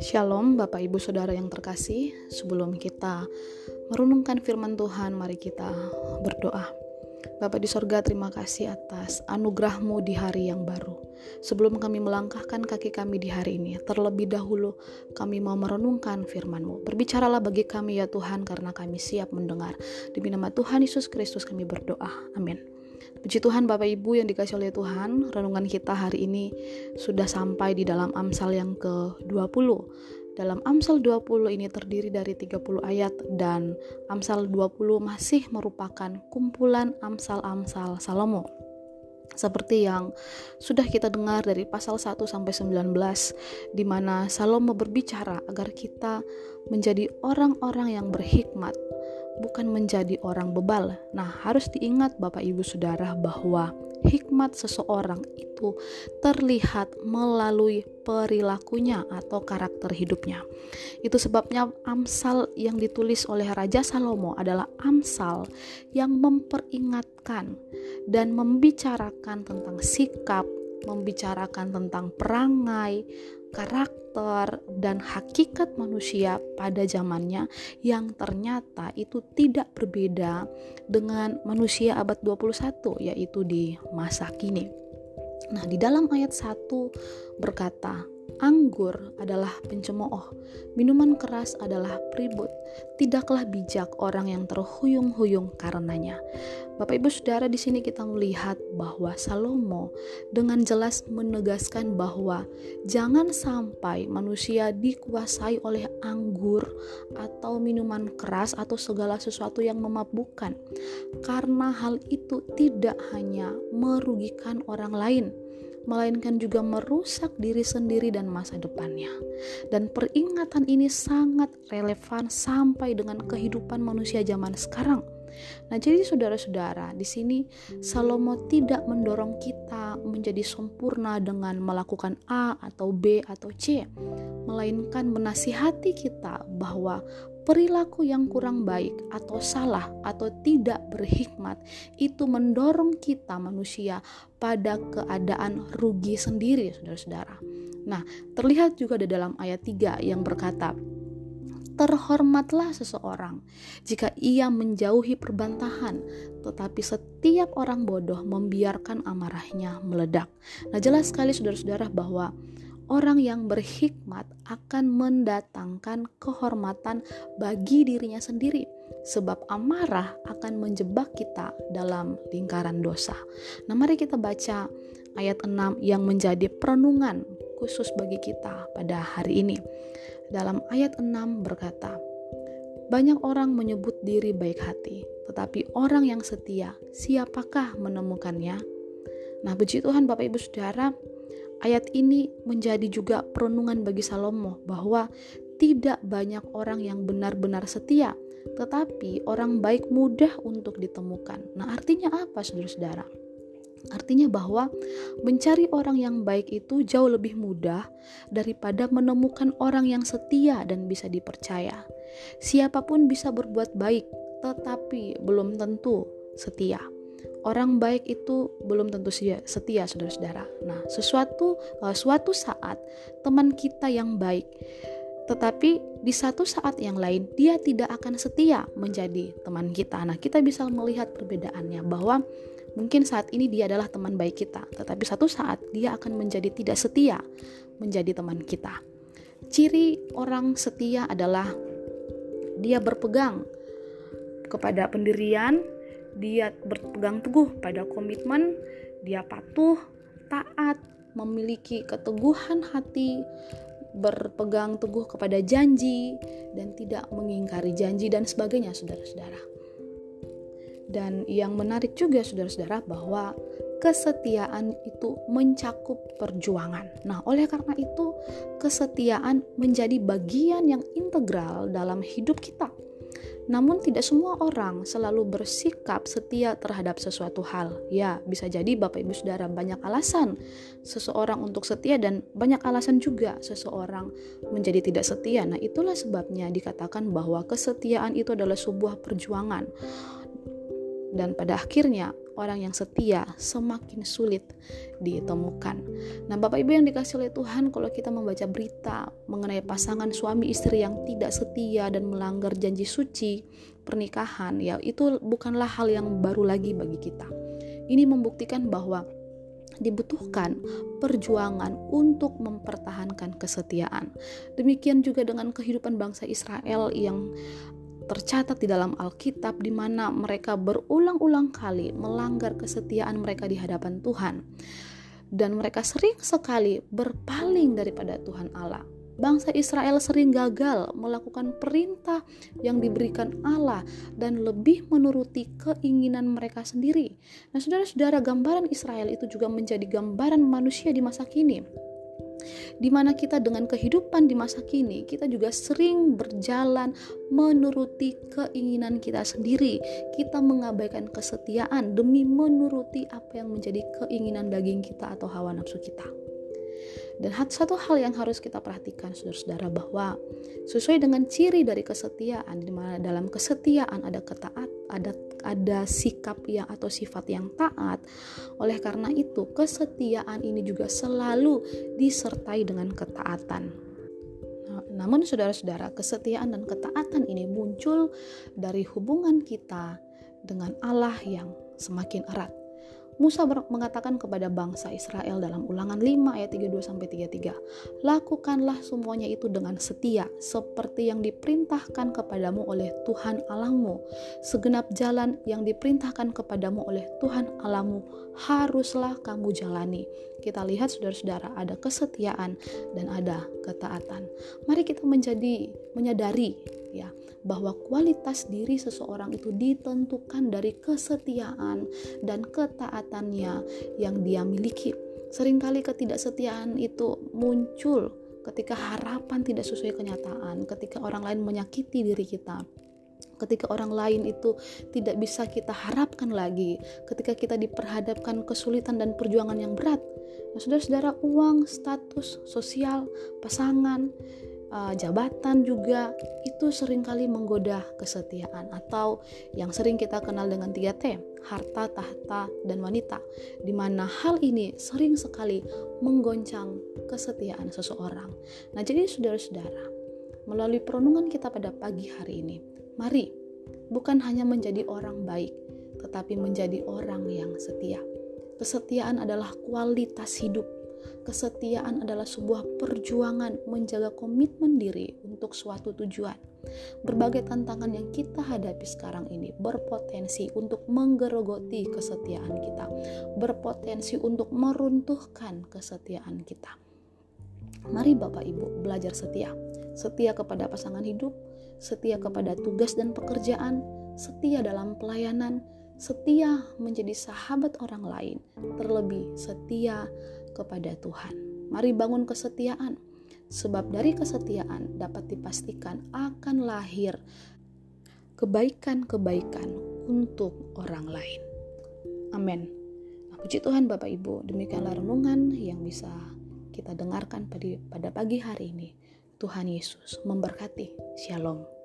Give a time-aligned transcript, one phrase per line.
[0.00, 2.16] Shalom Bapak Ibu Saudara yang terkasih.
[2.32, 3.28] Sebelum kita
[3.92, 5.68] merenungkan firman Tuhan Mari kita
[6.24, 6.72] berdoa.
[7.36, 10.96] Bapak di sorga terima kasih atas anugerahmu di hari yang baru.
[11.44, 14.72] Sebelum kami melangkahkan kaki kami di hari ini Terlebih dahulu
[15.12, 16.88] kami mau merenungkan firmanmu.
[16.88, 19.76] Berbicaralah bagi kami ya Tuhan Karena kami siap mendengar.
[20.16, 22.32] Demi nama Tuhan Yesus Kristus kami berdoa.
[22.32, 22.77] Amin
[23.18, 26.52] Puji Tuhan Bapak Ibu yang dikasih oleh Tuhan, renungan kita hari ini
[27.00, 29.68] sudah sampai di dalam Amsal yang ke-20.
[30.38, 33.74] Dalam Amsal 20 ini terdiri dari 30 ayat dan
[34.06, 38.46] Amsal 20 masih merupakan kumpulan Amsal-Amsal Salomo.
[39.34, 40.14] Seperti yang
[40.62, 42.90] sudah kita dengar dari pasal 1 sampai 19
[43.74, 46.22] di mana Salomo berbicara agar kita
[46.70, 48.74] menjadi orang-orang yang berhikmat
[49.38, 50.98] bukan menjadi orang bebal.
[51.14, 53.72] Nah, harus diingat Bapak Ibu Saudara bahwa
[54.06, 55.74] hikmat seseorang itu
[56.22, 60.42] terlihat melalui perilakunya atau karakter hidupnya.
[61.02, 65.46] Itu sebabnya Amsal yang ditulis oleh Raja Salomo adalah Amsal
[65.94, 67.58] yang memperingatkan
[68.06, 70.46] dan membicarakan tentang sikap,
[70.86, 73.02] membicarakan tentang perangai,
[73.54, 77.46] karakter dan hakikat manusia pada zamannya
[77.80, 80.44] yang ternyata itu tidak berbeda
[80.88, 84.68] dengan manusia abad 21 yaitu di masa kini.
[85.48, 88.04] Nah, di dalam ayat 1 berkata,
[88.38, 90.30] Anggur adalah pencemooh,
[90.78, 92.46] minuman keras adalah pribut.
[92.94, 96.22] Tidaklah bijak orang yang terhuyung-huyung karenanya.
[96.78, 99.90] Bapak Ibu Saudara di sini kita melihat bahwa Salomo
[100.30, 102.46] dengan jelas menegaskan bahwa
[102.86, 106.62] jangan sampai manusia dikuasai oleh anggur
[107.18, 110.54] atau minuman keras atau segala sesuatu yang memabukkan.
[111.26, 115.26] Karena hal itu tidak hanya merugikan orang lain,
[115.88, 119.10] melainkan juga merusak diri sendiri dan masa depannya.
[119.72, 125.00] Dan peringatan ini sangat relevan sampai dengan kehidupan manusia zaman sekarang.
[125.70, 127.38] Nah, jadi saudara-saudara, di sini
[127.78, 133.86] Salomo tidak mendorong kita menjadi sempurna dengan melakukan A atau B atau C,
[134.48, 137.04] melainkan menasihati kita bahwa
[137.48, 141.56] perilaku yang kurang baik atau salah atau tidak berhikmat
[141.96, 144.04] itu mendorong kita manusia
[144.36, 147.40] pada keadaan rugi sendiri saudara-saudara.
[147.88, 148.04] Nah,
[148.36, 150.76] terlihat juga di dalam ayat 3 yang berkata,
[151.78, 153.38] Terhormatlah seseorang
[153.86, 156.02] jika ia menjauhi perbantahan,
[156.42, 160.28] tetapi setiap orang bodoh membiarkan amarahnya meledak.
[160.68, 162.34] Nah, jelas sekali saudara-saudara bahwa
[162.88, 167.04] orang yang berhikmat akan mendatangkan kehormatan
[167.36, 168.64] bagi dirinya sendiri
[169.04, 173.16] sebab amarah akan menjebak kita dalam lingkaran dosa.
[173.68, 174.68] Nah, mari kita baca
[175.16, 177.24] ayat 6 yang menjadi perenungan
[177.56, 179.56] khusus bagi kita pada hari ini.
[180.28, 181.96] Dalam ayat 6 berkata,
[182.88, 188.60] banyak orang menyebut diri baik hati, tetapi orang yang setia, siapakah menemukannya?
[189.44, 190.92] Nah, puji Tuhan Bapak Ibu Saudara,
[191.58, 195.10] Ayat ini menjadi juga perenungan bagi Salomo bahwa
[195.58, 198.14] tidak banyak orang yang benar-benar setia,
[198.54, 201.58] tetapi orang baik mudah untuk ditemukan.
[201.58, 203.02] Nah, artinya apa, saudara-saudara?
[203.90, 204.70] Artinya bahwa
[205.22, 207.86] mencari orang yang baik itu jauh lebih mudah
[208.30, 211.86] daripada menemukan orang yang setia dan bisa dipercaya.
[212.42, 214.06] Siapa pun bisa berbuat baik,
[214.42, 216.82] tetapi belum tentu setia
[217.46, 220.44] orang baik itu belum tentu setia saudara-saudara.
[220.66, 222.78] Nah, sesuatu uh, suatu saat
[223.22, 224.46] teman kita yang baik
[225.28, 230.00] tetapi di satu saat yang lain dia tidak akan setia menjadi teman kita.
[230.00, 232.24] Nah, kita bisa melihat perbedaannya bahwa
[232.72, 236.80] mungkin saat ini dia adalah teman baik kita, tetapi satu saat dia akan menjadi tidak
[236.80, 237.20] setia
[237.76, 238.80] menjadi teman kita.
[239.52, 241.52] Ciri orang setia adalah
[242.58, 243.44] dia berpegang
[244.48, 245.60] kepada pendirian,
[246.16, 248.56] dia berpegang teguh pada komitmen,
[249.04, 249.76] dia patuh,
[250.32, 250.80] taat,
[251.12, 253.20] memiliki keteguhan hati,
[253.96, 256.14] berpegang teguh kepada janji,
[256.54, 259.40] dan tidak mengingkari janji, dan sebagainya, saudara-saudara.
[260.88, 263.36] Dan yang menarik juga, saudara-saudara, bahwa
[263.84, 266.88] kesetiaan itu mencakup perjuangan.
[267.04, 268.16] Nah, oleh karena itu,
[268.56, 272.72] kesetiaan menjadi bagian yang integral dalam hidup kita
[273.48, 277.80] namun tidak semua orang selalu bersikap setia terhadap sesuatu hal.
[277.88, 280.36] Ya, bisa jadi Bapak Ibu Saudara banyak alasan
[280.84, 284.12] seseorang untuk setia dan banyak alasan juga seseorang
[284.52, 285.48] menjadi tidak setia.
[285.48, 289.64] Nah, itulah sebabnya dikatakan bahwa kesetiaan itu adalah sebuah perjuangan.
[291.08, 294.54] Dan pada akhirnya orang yang setia semakin sulit
[295.02, 295.76] ditemukan.
[296.30, 300.86] Nah, Bapak Ibu yang dikasih oleh Tuhan, kalau kita membaca berita mengenai pasangan suami istri
[300.86, 303.42] yang tidak setia dan melanggar janji suci
[303.82, 307.26] pernikahan, ya itu bukanlah hal yang baru lagi bagi kita.
[307.90, 309.02] Ini membuktikan bahwa
[309.78, 310.58] dibutuhkan
[310.98, 314.10] perjuangan untuk mempertahankan kesetiaan.
[314.58, 317.30] Demikian juga dengan kehidupan bangsa Israel yang
[318.08, 324.42] tercatat di dalam Alkitab di mana mereka berulang-ulang kali melanggar kesetiaan mereka di hadapan Tuhan.
[325.28, 328.80] Dan mereka sering sekali berpaling daripada Tuhan Allah
[329.18, 332.22] bangsa Israel sering gagal melakukan perintah
[332.62, 333.82] yang diberikan Allah
[334.14, 337.18] dan lebih menuruti keinginan mereka sendiri.
[337.50, 341.87] Nah, saudara-saudara, gambaran Israel itu juga menjadi gambaran manusia di masa kini
[342.78, 346.92] di mana kita dengan kehidupan di masa kini kita juga sering berjalan
[347.28, 349.80] menuruti keinginan kita sendiri.
[350.16, 356.06] Kita mengabaikan kesetiaan demi menuruti apa yang menjadi keinginan daging kita atau hawa nafsu kita.
[357.18, 360.14] Dan satu hal yang harus kita perhatikan saudara-saudara bahwa
[360.70, 365.10] sesuai dengan ciri dari kesetiaan di mana dalam kesetiaan ada ketaat, ada
[365.42, 368.02] ada sikap yang atau sifat yang taat.
[368.58, 371.62] Oleh karena itu, kesetiaan ini juga selalu
[371.96, 373.62] disertai dengan ketaatan.
[374.68, 378.12] Nah, namun saudara-saudara, kesetiaan dan ketaatan ini muncul
[378.54, 379.98] dari hubungan kita
[380.44, 382.67] dengan Allah yang semakin erat.
[383.18, 387.54] Musa mengatakan kepada bangsa Israel dalam ulangan 5 ayat 32 sampai 33,
[388.06, 393.98] "Lakukanlah semuanya itu dengan setia seperti yang diperintahkan kepadamu oleh Tuhan Allahmu.
[394.46, 398.06] Segenap jalan yang diperintahkan kepadamu oleh Tuhan Allahmu
[398.38, 400.06] haruslah kamu jalani."
[400.38, 402.54] Kita lihat saudara-saudara ada kesetiaan
[402.94, 404.30] dan ada ketaatan.
[404.70, 405.66] Mari kita menjadi
[405.98, 406.54] menyadari
[406.92, 407.12] ya
[407.44, 411.86] bahwa kualitas diri seseorang itu ditentukan dari kesetiaan
[412.24, 413.54] dan ketaatannya
[414.00, 414.94] yang dia miliki.
[415.28, 418.08] Seringkali ketidaksetiaan itu muncul
[418.48, 422.64] ketika harapan tidak sesuai kenyataan, ketika orang lain menyakiti diri kita,
[423.38, 424.56] ketika orang lain itu
[424.90, 430.00] tidak bisa kita harapkan lagi, ketika kita diperhadapkan kesulitan dan perjuangan yang berat.
[430.56, 433.04] Nah, saudara-saudara, uang, status, sosial,
[433.44, 434.08] pasangan,
[434.72, 436.12] uh, jabatan juga
[436.44, 439.20] itu sering kali menggoda kesetiaan atau
[439.56, 441.18] yang sering kita kenal dengan 3T,
[441.48, 443.20] harta, tahta, dan wanita,
[443.62, 445.64] di mana hal ini sering sekali
[446.04, 446.76] menggoncang
[447.08, 448.30] kesetiaan seseorang.
[448.76, 449.84] Nah, jadi saudara-saudara,
[450.48, 452.56] melalui perenungan kita pada pagi hari ini,
[452.96, 453.28] mari
[453.92, 455.52] bukan hanya menjadi orang baik,
[456.00, 458.00] tetapi menjadi orang yang setia.
[458.58, 460.66] Kesetiaan adalah kualitas hidup
[461.26, 466.36] Kesetiaan adalah sebuah perjuangan menjaga komitmen diri untuk suatu tujuan.
[467.04, 472.86] Berbagai tantangan yang kita hadapi sekarang ini berpotensi untuk menggerogoti kesetiaan kita,
[473.36, 476.74] berpotensi untuk meruntuhkan kesetiaan kita.
[477.88, 479.54] Mari Bapak Ibu belajar setia.
[479.94, 481.32] Setia kepada pasangan hidup,
[481.78, 483.82] setia kepada tugas dan pekerjaan,
[484.18, 485.62] setia dalam pelayanan,
[485.98, 488.38] setia menjadi sahabat orang lain,
[488.78, 490.06] terlebih setia
[490.58, 491.34] kepada Tuhan.
[491.70, 492.98] Mari bangun kesetiaan,
[493.46, 497.14] sebab dari kesetiaan dapat dipastikan akan lahir
[498.34, 499.70] kebaikan-kebaikan
[500.10, 501.42] untuk orang lain.
[502.34, 502.66] Amin.
[503.30, 506.10] Nah, puji Tuhan Bapak Ibu, demikianlah renungan yang bisa
[506.74, 507.46] kita dengarkan
[507.90, 508.88] pada pagi hari ini.
[509.38, 511.18] Tuhan Yesus memberkati.
[511.26, 511.77] Shalom.